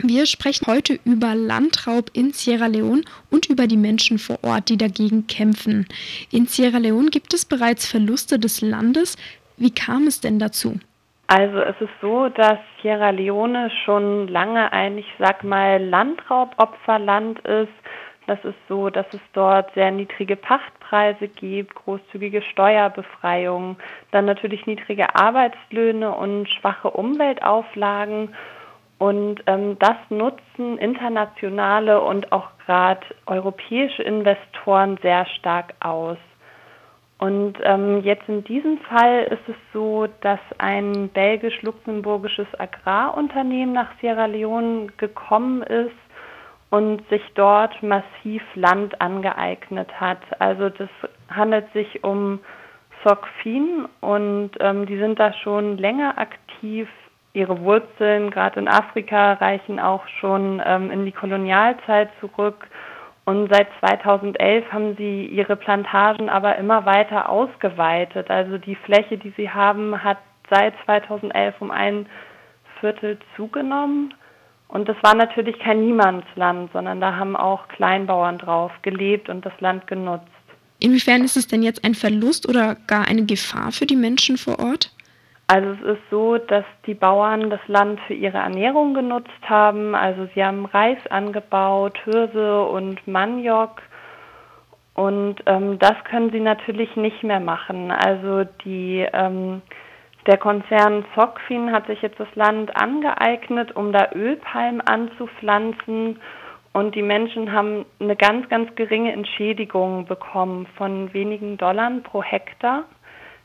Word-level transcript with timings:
Wir 0.00 0.26
sprechen 0.26 0.68
heute 0.68 1.00
über 1.04 1.34
Landraub 1.34 2.10
in 2.12 2.30
Sierra 2.30 2.66
Leone 2.66 3.02
und 3.32 3.50
über 3.50 3.66
die 3.66 3.76
Menschen 3.76 4.18
vor 4.18 4.38
Ort, 4.44 4.68
die 4.68 4.76
dagegen 4.76 5.26
kämpfen. 5.26 5.88
In 6.30 6.46
Sierra 6.46 6.78
Leone 6.78 7.10
gibt 7.10 7.34
es 7.34 7.44
bereits 7.44 7.84
Verluste 7.84 8.38
des 8.38 8.60
Landes. 8.60 9.16
Wie 9.56 9.74
kam 9.74 10.06
es 10.06 10.20
denn 10.20 10.38
dazu? 10.38 10.78
Also 11.26 11.58
es 11.58 11.74
ist 11.80 11.90
so, 12.00 12.28
dass 12.28 12.58
Sierra 12.80 13.10
Leone 13.10 13.72
schon 13.84 14.28
lange 14.28 14.72
ein, 14.72 14.98
ich 14.98 15.12
sag 15.18 15.42
mal, 15.42 15.82
Landraubopferland 15.82 17.40
ist. 17.40 17.72
Das 18.28 18.38
ist 18.44 18.58
so, 18.68 18.90
dass 18.90 19.06
es 19.12 19.20
dort 19.32 19.74
sehr 19.74 19.90
niedrige 19.90 20.36
Pachtpreise 20.36 21.26
gibt, 21.26 21.74
großzügige 21.74 22.42
Steuerbefreiungen, 22.42 23.76
dann 24.12 24.26
natürlich 24.26 24.64
niedrige 24.66 25.16
Arbeitslöhne 25.16 26.14
und 26.14 26.48
schwache 26.48 26.90
Umweltauflagen. 26.90 28.28
Und 28.98 29.42
ähm, 29.46 29.78
das 29.78 29.96
nutzen 30.10 30.76
internationale 30.78 32.00
und 32.00 32.32
auch 32.32 32.48
gerade 32.66 33.06
europäische 33.26 34.02
Investoren 34.02 34.98
sehr 35.02 35.24
stark 35.26 35.74
aus. 35.80 36.18
Und 37.18 37.54
ähm, 37.62 38.02
jetzt 38.02 38.28
in 38.28 38.44
diesem 38.44 38.78
Fall 38.78 39.24
ist 39.24 39.48
es 39.48 39.56
so, 39.72 40.06
dass 40.20 40.38
ein 40.58 41.08
belgisch-luxemburgisches 41.08 42.46
Agrarunternehmen 42.58 43.74
nach 43.74 43.90
Sierra 44.00 44.26
Leone 44.26 44.86
gekommen 44.98 45.62
ist 45.62 45.96
und 46.70 47.08
sich 47.08 47.22
dort 47.34 47.82
massiv 47.82 48.42
Land 48.54 49.00
angeeignet 49.00 50.00
hat. 50.00 50.20
Also 50.40 50.68
das 50.68 50.88
handelt 51.28 51.72
sich 51.72 52.04
um 52.04 52.40
Sokfin 53.04 53.86
und 54.00 54.50
ähm, 54.60 54.86
die 54.86 54.98
sind 54.98 55.18
da 55.18 55.32
schon 55.32 55.76
länger 55.76 56.18
aktiv 56.18 56.88
ihre 57.32 57.60
Wurzeln, 57.60 58.30
gerade 58.30 58.60
in 58.60 58.68
Afrika, 58.68 59.34
reichen 59.34 59.78
auch 59.78 60.06
schon 60.20 60.62
ähm, 60.64 60.90
in 60.90 61.04
die 61.04 61.12
Kolonialzeit 61.12 62.10
zurück. 62.20 62.66
Und 63.24 63.52
seit 63.52 63.68
2011 63.80 64.72
haben 64.72 64.96
sie 64.96 65.26
ihre 65.26 65.56
Plantagen 65.56 66.30
aber 66.30 66.56
immer 66.56 66.86
weiter 66.86 67.28
ausgeweitet. 67.28 68.30
Also 68.30 68.56
die 68.56 68.74
Fläche, 68.74 69.18
die 69.18 69.34
sie 69.36 69.50
haben, 69.50 70.02
hat 70.02 70.18
seit 70.48 70.72
2011 70.86 71.54
um 71.60 71.70
ein 71.70 72.06
Viertel 72.80 73.18
zugenommen. 73.36 74.14
Und 74.68 74.88
das 74.88 74.96
war 75.02 75.14
natürlich 75.14 75.58
kein 75.58 75.84
Niemandsland, 75.84 76.70
sondern 76.72 77.00
da 77.00 77.16
haben 77.16 77.36
auch 77.36 77.68
Kleinbauern 77.68 78.38
drauf 78.38 78.72
gelebt 78.82 79.28
und 79.28 79.44
das 79.44 79.58
Land 79.60 79.86
genutzt. 79.86 80.26
Inwiefern 80.80 81.22
ist 81.24 81.36
es 81.36 81.46
denn 81.46 81.62
jetzt 81.62 81.84
ein 81.84 81.94
Verlust 81.94 82.48
oder 82.48 82.76
gar 82.86 83.08
eine 83.08 83.24
Gefahr 83.24 83.72
für 83.72 83.86
die 83.86 83.96
Menschen 83.96 84.38
vor 84.38 84.58
Ort? 84.58 84.92
Also 85.50 85.70
es 85.70 85.96
ist 85.96 86.02
so, 86.10 86.36
dass 86.36 86.64
die 86.86 86.92
Bauern 86.92 87.48
das 87.48 87.66
Land 87.68 88.00
für 88.06 88.12
ihre 88.12 88.36
Ernährung 88.36 88.92
genutzt 88.92 89.48
haben. 89.48 89.94
Also 89.94 90.28
sie 90.34 90.44
haben 90.44 90.66
Reis 90.66 90.98
angebaut, 91.08 91.98
Hirse 92.04 92.64
und 92.64 93.06
Maniok. 93.08 93.80
Und 94.92 95.36
ähm, 95.46 95.78
das 95.78 95.94
können 96.04 96.30
sie 96.32 96.40
natürlich 96.40 96.96
nicht 96.96 97.22
mehr 97.22 97.40
machen. 97.40 97.90
Also 97.90 98.44
die, 98.64 99.06
ähm, 99.10 99.62
der 100.26 100.36
Konzern 100.36 101.06
Sokfin 101.16 101.72
hat 101.72 101.86
sich 101.86 102.02
jetzt 102.02 102.20
das 102.20 102.34
Land 102.34 102.76
angeeignet, 102.76 103.74
um 103.74 103.90
da 103.90 104.10
Ölpalmen 104.12 104.82
anzupflanzen. 104.82 106.18
Und 106.74 106.94
die 106.94 107.02
Menschen 107.02 107.52
haben 107.52 107.86
eine 108.00 108.16
ganz, 108.16 108.50
ganz 108.50 108.74
geringe 108.74 109.12
Entschädigung 109.12 110.04
bekommen 110.04 110.66
von 110.76 111.14
wenigen 111.14 111.56
Dollar 111.56 111.90
pro 112.02 112.22
Hektar. 112.22 112.84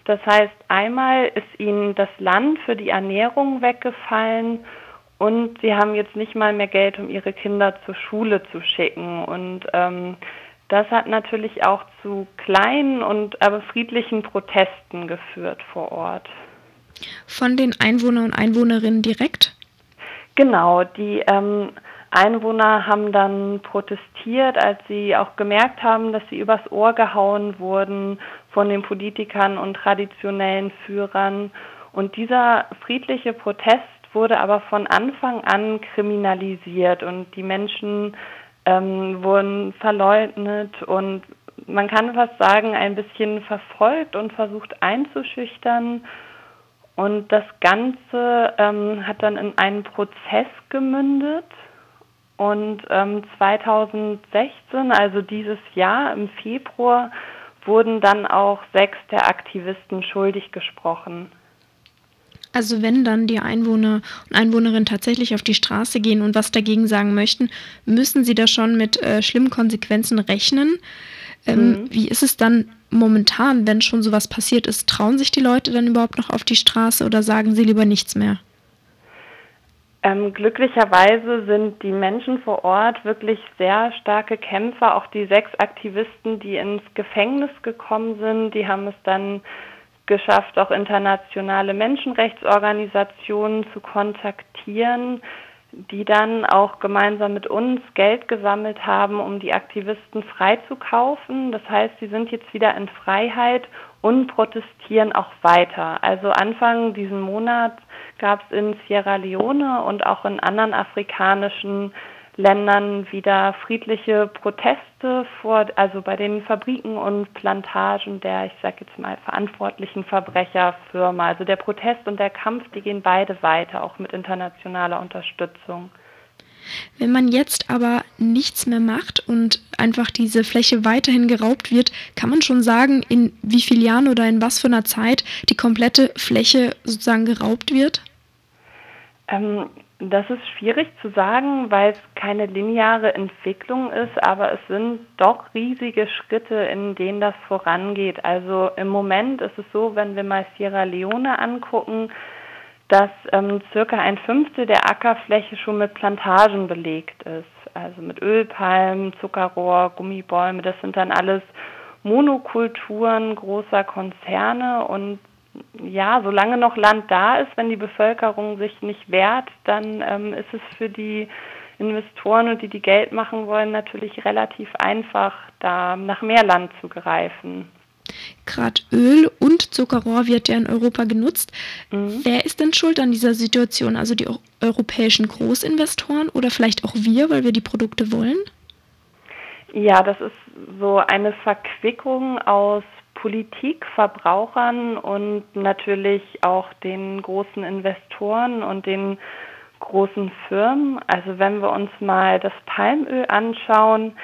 Das 0.06 0.20
heißt, 0.26 0.54
einmal 0.68 1.28
ist 1.28 1.60
ihnen 1.60 1.96
das 1.96 2.10
Land 2.20 2.60
für 2.66 2.76
die 2.76 2.90
Ernährung 2.90 3.62
weggefallen 3.62 4.60
und 5.18 5.62
sie 5.62 5.74
haben 5.74 5.96
jetzt 5.96 6.16
nicht 6.16 6.36
mal 6.36 6.52
mehr 6.52 6.68
Geld, 6.68 7.00
um 7.00 7.10
ihre 7.10 7.32
Kinder 7.32 7.76
zur 7.86 7.96
Schule 7.96 8.44
zu 8.52 8.62
schicken. 8.62 9.24
Und 9.24 9.62
ähm, 9.72 10.18
das 10.68 10.90
hat 10.92 11.08
natürlich 11.08 11.66
auch 11.66 11.86
zu 12.02 12.28
kleinen 12.38 13.02
und 13.02 13.42
aber 13.42 13.62
friedlichen 13.62 14.24
Protesten 14.24 15.08
geführt 15.08 15.62
vor 15.72 15.92
Ort. 15.92 16.28
Von 17.28 17.56
den 17.56 17.74
Einwohnern 17.80 18.26
und 18.26 18.34
Einwohnerinnen 18.34 19.02
direkt? 19.02 19.56
Genau, 20.36 20.84
die 20.84 21.24
ähm, 21.28 21.70
Einwohner 22.16 22.86
haben 22.86 23.12
dann 23.12 23.62
protestiert, 23.64 24.64
als 24.64 24.80
sie 24.88 25.16
auch 25.16 25.36
gemerkt 25.36 25.82
haben, 25.82 26.14
dass 26.14 26.24
sie 26.30 26.40
übers 26.40 26.72
Ohr 26.72 26.94
gehauen 26.94 27.60
wurden 27.60 28.20
von 28.52 28.70
den 28.70 28.84
Politikern 28.84 29.58
und 29.58 29.76
traditionellen 29.76 30.72
Führern. 30.86 31.52
Und 31.92 32.16
dieser 32.16 32.66
friedliche 32.86 33.34
Protest 33.34 33.82
wurde 34.14 34.40
aber 34.40 34.62
von 34.62 34.86
Anfang 34.88 35.42
an 35.42 35.82
kriminalisiert 35.82 37.04
und 37.04 37.28
die 37.36 37.44
Menschen 37.44 38.16
ähm, 38.66 39.24
wurden 39.24 39.74
verleugnet 39.80 40.84
und 40.84 41.24
man 41.68 41.88
kann 41.88 42.14
fast 42.14 42.38
sagen, 42.40 42.76
ein 42.76 42.96
bisschen 42.96 43.42
verfolgt 43.44 44.16
und 44.16 44.34
versucht 44.34 44.82
einzuschüchtern. 44.82 46.04
Und 46.96 47.32
das 47.32 47.44
Ganze 47.60 48.54
ähm, 48.58 49.06
hat 49.08 49.24
dann 49.24 49.38
in 49.38 49.58
einen 49.58 49.84
Prozess 49.84 50.48
gemündet. 50.70 51.46
Und 52.44 52.82
ähm, 52.90 53.24
2016, 53.38 54.92
also 54.92 55.22
dieses 55.22 55.60
Jahr 55.76 56.12
im 56.12 56.28
Februar, 56.42 57.10
wurden 57.66 58.02
dann 58.02 58.26
auch 58.28 58.60
sechs 58.74 58.98
der 59.12 59.30
Aktivisten 59.30 60.04
schuldig 60.04 60.52
gesprochen. 60.52 61.32
Also 62.52 62.82
wenn 62.82 63.06
dann 63.06 63.28
die 63.28 63.40
Einwohner 63.40 64.02
und 64.30 64.36
Einwohnerinnen 64.36 64.86
tatsächlich 64.86 65.34
auf 65.34 65.42
die 65.42 65.54
Straße 65.54 66.02
gehen 66.02 66.22
und 66.22 66.36
was 66.36 66.52
dagegen 66.52 66.86
sagen 66.86 67.14
möchten, 67.14 67.50
müssen 67.86 68.26
sie 68.26 68.36
da 68.36 68.46
schon 68.46 68.76
mit 68.76 69.02
äh, 69.02 69.22
schlimmen 69.22 69.50
Konsequenzen 69.50 70.20
rechnen. 70.20 70.80
Ähm, 71.46 71.70
mhm. 71.70 71.88
Wie 71.92 72.10
ist 72.10 72.24
es 72.24 72.36
dann 72.36 72.72
momentan, 72.90 73.66
wenn 73.66 73.80
schon 73.80 74.04
sowas 74.04 74.28
passiert 74.28 74.68
ist? 74.68 74.90
Trauen 74.90 75.18
sich 75.18 75.32
die 75.32 75.40
Leute 75.40 75.72
dann 75.72 75.88
überhaupt 75.88 76.18
noch 76.18 76.30
auf 76.30 76.44
die 76.44 76.58
Straße 76.58 77.06
oder 77.06 77.24
sagen 77.24 77.56
sie 77.56 77.64
lieber 77.64 77.86
nichts 77.86 78.16
mehr? 78.16 78.40
Ähm, 80.06 80.34
glücklicherweise 80.34 81.46
sind 81.46 81.82
die 81.82 81.92
Menschen 81.92 82.40
vor 82.40 82.66
Ort 82.66 83.06
wirklich 83.06 83.40
sehr 83.58 83.94
starke 84.02 84.38
Kämpfer. 84.38 84.96
Auch 84.96 85.08
die 85.08 85.26
sechs 85.28 85.50
Aktivisten, 85.60 86.40
die 86.40 86.58
ins 86.58 86.84
Gefängnis 86.94 87.50
gekommen 87.62 88.20
sind, 88.20 88.54
die 88.54 88.68
haben 88.68 88.88
es 88.88 88.96
dann 89.06 89.42
geschafft, 90.06 90.60
auch 90.60 90.72
internationale 90.72 91.74
Menschenrechtsorganisationen 91.74 93.66
zu 93.72 93.80
kontaktieren, 93.80 95.22
die 95.92 96.06
dann 96.06 96.46
auch 96.46 96.80
gemeinsam 96.80 97.34
mit 97.34 97.48
uns 97.48 97.82
Geld 97.96 98.28
gesammelt 98.28 98.86
haben, 98.86 99.20
um 99.20 99.40
die 99.40 99.54
Aktivisten 99.54 100.24
freizukaufen. 100.24 101.52
Das 101.52 101.62
heißt, 101.68 101.96
sie 102.00 102.08
sind 102.08 102.32
jetzt 102.32 102.54
wieder 102.54 102.76
in 102.76 102.88
Freiheit 102.88 103.68
und 104.02 104.28
protestieren 104.28 105.14
auch 105.14 105.32
weiter. 105.42 106.04
Also 106.04 106.30
Anfang 106.30 106.94
diesen 106.94 107.22
Monats 107.22 107.82
gab 108.20 108.44
es 108.46 108.58
in 108.58 108.76
Sierra 108.88 109.16
Leone 109.16 109.84
und 109.84 110.06
auch 110.06 110.26
in 110.26 110.40
anderen 110.40 110.74
afrikanischen 110.74 111.94
Ländern 112.36 113.06
wieder 113.12 113.54
friedliche 113.66 114.28
Proteste 114.28 115.26
vor, 115.42 115.68
also 115.76 116.02
bei 116.02 116.16
den 116.16 116.42
Fabriken 116.44 116.98
und 116.98 117.32
Plantagen 117.36 118.20
der, 118.22 118.48
ich 118.48 118.54
sage 118.62 118.78
jetzt 118.80 118.98
mal, 118.98 119.18
verantwortlichen 119.24 120.04
Verbrecherfirma. 120.04 121.28
Also 121.28 121.44
der 121.44 121.58
Protest 121.58 122.08
und 122.08 122.20
der 122.20 122.32
Kampf, 122.32 122.64
die 122.74 122.82
gehen 122.82 123.02
beide 123.02 123.38
weiter, 123.42 123.84
auch 123.84 124.00
mit 124.00 124.14
internationaler 124.14 125.00
Unterstützung. 125.00 125.92
Wenn 126.98 127.12
man 127.12 127.28
jetzt 127.28 127.70
aber 127.70 128.04
nichts 128.18 128.66
mehr 128.66 128.80
macht 128.80 129.28
und 129.28 129.62
einfach 129.78 130.10
diese 130.10 130.44
Fläche 130.44 130.86
weiterhin 130.86 131.28
geraubt 131.28 131.72
wird, 131.72 131.92
kann 132.16 132.30
man 132.30 132.42
schon 132.42 132.64
sagen, 132.64 133.04
in 133.10 133.34
wie 133.42 133.62
vielen 133.62 133.82
Jahren 133.82 134.08
oder 134.08 134.28
in 134.28 134.42
was 134.42 134.60
für 134.60 134.68
einer 134.68 134.86
Zeit 134.86 135.24
die 135.50 135.58
komplette 135.58 136.12
Fläche 136.16 136.76
sozusagen 136.84 137.26
geraubt 137.26 137.74
wird? 137.74 138.02
Ähm, 139.28 139.70
das 140.10 140.30
ist 140.30 140.46
schwierig 140.58 140.88
zu 141.02 141.10
sagen, 141.10 141.70
weil 141.70 141.92
es 141.92 142.00
keine 142.16 142.46
lineare 142.46 143.14
Entwicklung 143.14 143.92
ist, 143.92 144.24
aber 144.24 144.54
es 144.54 144.60
sind 144.68 145.00
doch 145.18 145.54
riesige 145.54 146.08
Schritte, 146.08 146.56
in 146.56 146.96
denen 146.96 147.22
das 147.22 147.36
vorangeht. 147.48 148.24
Also 148.26 148.72
im 148.76 148.88
Moment 148.88 149.42
ist 149.42 149.58
es 149.58 149.66
so, 149.72 149.96
wenn 149.96 150.16
wir 150.16 150.24
mal 150.24 150.46
Sierra 150.58 150.84
Leone 150.84 151.38
angucken, 151.40 152.10
dass 152.88 153.10
ähm, 153.32 153.62
circa 153.72 153.98
ein 153.98 154.18
Fünftel 154.20 154.66
der 154.66 154.90
Ackerfläche 154.90 155.58
schon 155.58 155.78
mit 155.78 155.94
Plantagen 155.94 156.68
belegt 156.68 157.24
ist. 157.24 157.76
Also 157.76 158.02
mit 158.02 158.22
Ölpalmen, 158.22 159.14
Zuckerrohr, 159.20 159.94
Gummibäume, 159.96 160.62
das 160.62 160.76
sind 160.82 160.96
dann 160.96 161.12
alles 161.12 161.42
Monokulturen 162.04 163.36
großer 163.36 163.84
Konzerne 163.84 164.86
und 164.86 165.20
ja, 165.84 166.22
solange 166.24 166.58
noch 166.58 166.78
Land 166.78 167.10
da 167.10 167.38
ist, 167.38 167.52
wenn 167.56 167.70
die 167.70 167.76
Bevölkerung 167.76 168.58
sich 168.58 168.82
nicht 168.82 169.10
wehrt, 169.10 169.50
dann 169.66 170.04
ähm, 170.08 170.34
ist 170.34 170.52
es 170.52 170.62
für 170.78 170.90
die 170.90 171.28
Investoren 171.80 172.50
und 172.50 172.62
die, 172.62 172.68
die 172.68 172.82
Geld 172.82 173.12
machen 173.12 173.48
wollen, 173.48 173.72
natürlich 173.72 174.24
relativ 174.26 174.70
einfach, 174.76 175.34
da 175.60 175.96
nach 175.96 176.22
mehr 176.22 176.44
Land 176.44 176.72
zu 176.82 176.88
greifen. 176.88 177.70
Gerade 178.46 178.82
Öl 178.92 179.32
und 179.40 179.74
Zuckerrohr 179.74 180.28
wird 180.28 180.50
ja 180.50 180.58
in 180.58 180.68
Europa 180.68 181.06
genutzt. 181.06 181.52
Mhm. 181.92 182.22
Wer 182.24 182.46
ist 182.46 182.60
denn 182.60 182.74
schuld 182.74 183.00
an 183.00 183.12
dieser 183.12 183.34
Situation? 183.34 183.96
Also 183.96 184.16
die 184.16 184.28
europäischen 184.62 185.28
Großinvestoren 185.28 186.30
oder 186.30 186.52
vielleicht 186.52 186.84
auch 186.84 186.94
wir, 186.96 187.30
weil 187.30 187.44
wir 187.44 187.54
die 187.54 187.62
Produkte 187.62 188.12
wollen? 188.12 188.38
Ja, 189.74 190.04
das 190.04 190.20
ist 190.20 190.80
so 190.80 190.98
eine 190.98 191.34
Verquickung 191.44 192.38
aus 192.40 192.84
Politik, 193.24 193.86
Verbrauchern 193.96 194.98
und 194.98 195.44
natürlich 195.56 196.22
auch 196.44 196.74
den 196.84 197.22
großen 197.22 197.64
Investoren 197.64 198.62
und 198.64 198.86
den 198.86 199.18
großen 199.80 200.30
Firmen. 200.50 201.00
Also 201.08 201.40
wenn 201.40 201.62
wir 201.62 201.72
uns 201.72 201.90
mal 202.02 202.42
das 202.42 202.52
Palmöl 202.66 203.26
anschauen, 203.30 204.18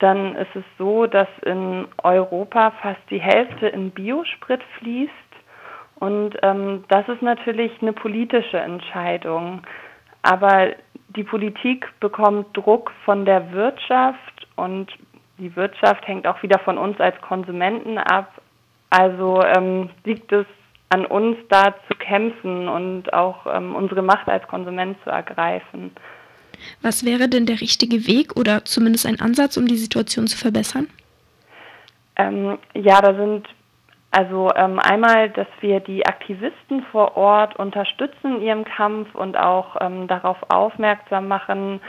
dann 0.00 0.36
ist 0.36 0.54
es 0.54 0.64
so, 0.76 1.06
dass 1.06 1.28
in 1.46 1.88
Europa 2.02 2.72
fast 2.82 3.00
die 3.08 3.22
Hälfte 3.22 3.68
in 3.68 3.90
Biosprit 3.90 4.60
fließt. 4.78 5.10
Und 5.94 6.36
ähm, 6.42 6.84
das 6.88 7.08
ist 7.08 7.22
natürlich 7.22 7.72
eine 7.80 7.94
politische 7.94 8.58
Entscheidung. 8.58 9.62
Aber 10.20 10.72
die 11.16 11.24
Politik 11.24 11.88
bekommt 12.00 12.54
Druck 12.54 12.92
von 13.06 13.24
der 13.24 13.50
Wirtschaft 13.52 14.46
und 14.56 14.92
die 15.38 15.56
Wirtschaft 15.56 16.06
hängt 16.06 16.26
auch 16.26 16.42
wieder 16.42 16.58
von 16.58 16.78
uns 16.78 17.00
als 17.00 17.20
Konsumenten 17.22 17.98
ab. 17.98 18.41
Also 18.92 19.42
ähm, 19.42 19.88
liegt 20.04 20.30
es 20.32 20.44
an 20.90 21.06
uns, 21.06 21.38
da 21.48 21.74
zu 21.88 21.96
kämpfen 21.98 22.68
und 22.68 23.10
auch 23.14 23.46
ähm, 23.46 23.74
unsere 23.74 24.02
Macht 24.02 24.28
als 24.28 24.46
Konsument 24.46 24.98
zu 25.02 25.08
ergreifen. 25.08 25.92
Was 26.82 27.02
wäre 27.02 27.26
denn 27.30 27.46
der 27.46 27.62
richtige 27.62 28.06
Weg 28.06 28.36
oder 28.36 28.66
zumindest 28.66 29.06
ein 29.06 29.18
Ansatz, 29.18 29.56
um 29.56 29.66
die 29.66 29.78
Situation 29.78 30.26
zu 30.26 30.36
verbessern? 30.36 30.88
Ähm, 32.16 32.58
ja, 32.74 33.00
da 33.00 33.14
sind 33.14 33.48
also 34.10 34.50
ähm, 34.54 34.78
einmal, 34.78 35.30
dass 35.30 35.48
wir 35.62 35.80
die 35.80 36.04
Aktivisten 36.04 36.84
vor 36.92 37.16
Ort 37.16 37.56
unterstützen 37.56 38.36
in 38.36 38.42
ihrem 38.42 38.64
Kampf 38.66 39.14
und 39.14 39.38
auch 39.38 39.76
ähm, 39.80 40.06
darauf 40.06 40.36
aufmerksam 40.50 41.28
machen, 41.28 41.80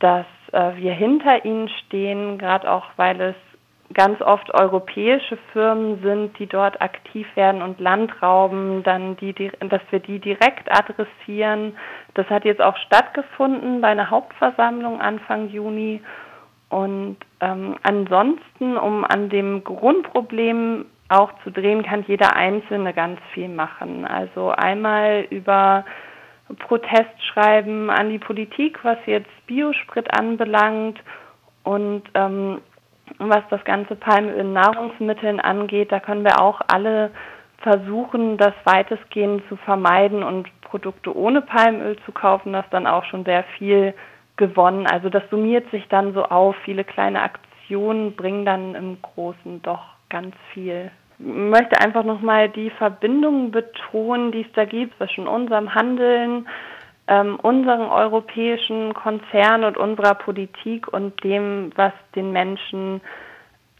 dass 0.00 0.26
äh, 0.52 0.76
wir 0.76 0.92
hinter 0.92 1.46
ihnen 1.46 1.70
stehen, 1.70 2.36
gerade 2.36 2.70
auch 2.70 2.84
weil 2.96 3.18
es 3.22 3.36
ganz 3.98 4.22
oft 4.22 4.54
europäische 4.54 5.36
Firmen 5.52 6.00
sind, 6.02 6.38
die 6.38 6.46
dort 6.46 6.80
aktiv 6.80 7.26
werden 7.34 7.62
und 7.62 7.80
Land 7.80 8.22
rauben, 8.22 8.84
dann 8.84 9.16
die, 9.16 9.34
dass 9.34 9.82
wir 9.90 9.98
die 9.98 10.20
direkt 10.20 10.70
adressieren. 10.70 11.76
Das 12.14 12.30
hat 12.30 12.44
jetzt 12.44 12.62
auch 12.62 12.76
stattgefunden 12.76 13.80
bei 13.80 13.88
einer 13.88 14.08
Hauptversammlung 14.08 15.00
Anfang 15.00 15.48
Juni. 15.48 16.00
Und 16.68 17.16
ähm, 17.40 17.74
ansonsten, 17.82 18.76
um 18.76 19.04
an 19.04 19.30
dem 19.30 19.64
Grundproblem 19.64 20.84
auch 21.08 21.32
zu 21.42 21.50
drehen, 21.50 21.82
kann 21.82 22.04
jeder 22.06 22.36
Einzelne 22.36 22.94
ganz 22.94 23.18
viel 23.34 23.48
machen. 23.48 24.06
Also 24.06 24.50
einmal 24.50 25.26
über 25.30 25.84
Protestschreiben 26.60 27.90
an 27.90 28.10
die 28.10 28.20
Politik, 28.20 28.78
was 28.84 28.98
jetzt 29.06 29.46
Biosprit 29.48 30.06
anbelangt 30.16 31.00
und 31.64 32.04
ähm, 32.14 32.60
was 33.18 33.42
das 33.50 33.64
ganze 33.64 33.96
Palmöl 33.96 34.34
in 34.34 34.52
Nahrungsmitteln 34.52 35.40
angeht, 35.40 35.92
da 35.92 36.00
können 36.00 36.24
wir 36.24 36.40
auch 36.40 36.60
alle 36.68 37.10
versuchen, 37.58 38.36
das 38.36 38.54
weitestgehend 38.64 39.42
zu 39.48 39.56
vermeiden 39.56 40.22
und 40.22 40.48
Produkte 40.62 41.16
ohne 41.16 41.42
Palmöl 41.42 41.96
zu 42.04 42.12
kaufen. 42.12 42.52
Das 42.52 42.64
dann 42.70 42.86
auch 42.86 43.04
schon 43.04 43.24
sehr 43.24 43.44
viel 43.56 43.94
gewonnen. 44.36 44.86
Also 44.86 45.08
das 45.08 45.22
summiert 45.30 45.70
sich 45.70 45.86
dann 45.88 46.14
so 46.14 46.24
auf. 46.24 46.56
Viele 46.64 46.84
kleine 46.84 47.22
Aktionen 47.22 48.14
bringen 48.14 48.44
dann 48.44 48.74
im 48.74 49.02
Großen 49.02 49.62
doch 49.62 49.82
ganz 50.08 50.34
viel. 50.52 50.90
Ich 51.18 51.26
möchte 51.26 51.80
einfach 51.80 52.04
nochmal 52.04 52.48
die 52.48 52.70
Verbindungen 52.70 53.50
betonen, 53.50 54.30
die 54.30 54.42
es 54.42 54.52
da 54.54 54.64
gibt 54.64 54.96
zwischen 54.98 55.26
unserem 55.26 55.74
Handeln, 55.74 56.46
ähm, 57.08 57.38
unseren 57.40 57.88
europäischen 57.88 58.94
Konzernen 58.94 59.64
und 59.64 59.76
unserer 59.76 60.14
Politik 60.14 60.88
und 60.88 61.22
dem, 61.24 61.72
was 61.74 61.92
den 62.14 62.32
Menschen 62.32 63.00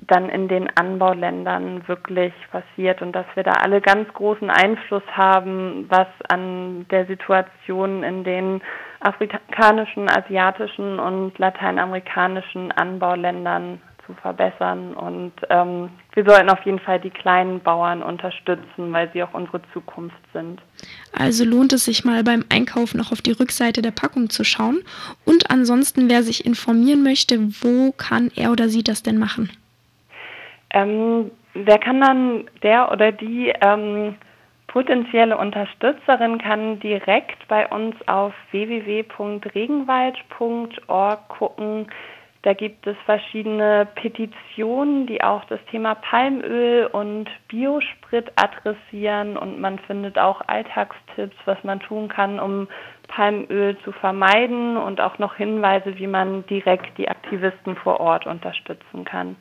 dann 0.01 0.29
in 0.29 0.49
den 0.49 0.69
Anbauländern 0.77 1.87
wirklich 1.89 2.33
passiert 2.53 3.03
und 3.03 3.13
dass 3.13 3.27
wir 3.35 3.43
da 3.43 3.53
alle 3.53 3.81
ganz 3.81 4.13
großen 4.13 4.49
Einfluss 4.49 5.03
haben, 5.11 5.87
was 5.89 6.07
an 6.29 6.87
der 6.91 7.07
Situation 7.07 8.03
in 8.05 8.23
den 8.23 8.63
afrikanischen, 9.01 10.09
asiatischen 10.09 11.01
und 11.01 11.37
lateinamerikanischen 11.39 12.71
Anbauländern 12.73 13.81
zu 14.09 14.15
verbessern. 14.15 14.95
Und 14.95 15.33
ähm, 15.51 15.91
wir 16.15 16.25
sollten 16.25 16.51
auf 16.51 16.65
jeden 16.65 16.81
Fall 16.81 16.99
die 16.99 17.11
kleinen 17.11 17.61
Bauern 17.61 18.03
unterstützen, 18.03 18.93
weil 18.93 19.09
sie 19.13 19.23
auch 19.23 19.35
unsere 19.35 19.61
Zukunft 19.73 20.19
sind. 20.33 20.61
Also 21.13 21.45
lohnt 21.45 21.73
es 21.73 21.85
sich 21.85 22.05
mal 22.05 22.25
beim 22.25 22.45
Einkauf 22.49 22.95
noch 22.95 23.13
auf 23.13 23.23
die 23.23 23.33
Rückseite 23.33 23.83
der 23.83 23.93
Packung 23.93 24.31
zu 24.31 24.43
schauen. 24.43 24.83
Und 25.25 25.51
ansonsten, 25.51 26.09
wer 26.09 26.25
sich 26.25 26.45
informieren 26.45 27.05
möchte, 27.05 27.39
wo 27.63 27.93
kann 27.93 28.33
er 28.35 28.51
oder 28.51 28.69
sie 28.69 28.83
das 28.83 29.05
denn 29.05 29.19
machen? 29.19 29.51
Ähm, 30.71 31.31
wer 31.55 31.79
kann 31.79 32.01
dann, 32.01 32.45
der 32.63 32.91
oder 32.91 33.13
die 33.13 33.53
ähm, 33.61 34.17
potenzielle 34.69 35.37
Unterstützerin 35.37 36.39
kann 36.39 36.81
direkt 36.81 37.47
bei 37.49 37.69
uns 37.69 37.95
auf 38.07 38.33
www.regenwald.org 38.53 41.29
gucken, 41.29 41.89
da 42.49 42.55
gibt 42.55 42.87
es 42.87 42.97
verschiedene 43.05 43.87
Petitionen, 43.95 45.07
die 45.07 45.23
auch 45.23 45.45
das 45.51 45.61
Thema 45.71 45.97
Palmöl 45.97 46.87
und 46.87 47.27
Biosprit 47.49 48.33
adressieren 48.37 49.37
und 49.37 49.61
man 49.61 49.79
findet 49.81 50.19
auch 50.19 50.41
Alltagstipps, 50.47 51.37
was 51.45 51.63
man 51.63 51.79
tun 51.81 52.09
kann, 52.09 52.41
um 52.41 52.67
Palmöl 53.07 53.77
zu 53.85 53.93
vermeiden 53.93 54.79
und 54.79 54.99
auch 54.99 55.19
noch 55.19 55.35
Hinweise, 55.35 55.99
wie 55.99 56.07
man 56.07 56.47
direkt 56.47 56.97
die 56.97 57.11
Aktivisten 57.11 57.77
vor 57.77 58.01
Ort 58.01 58.27
unterstützen 58.27 59.05
kann. 59.05 59.37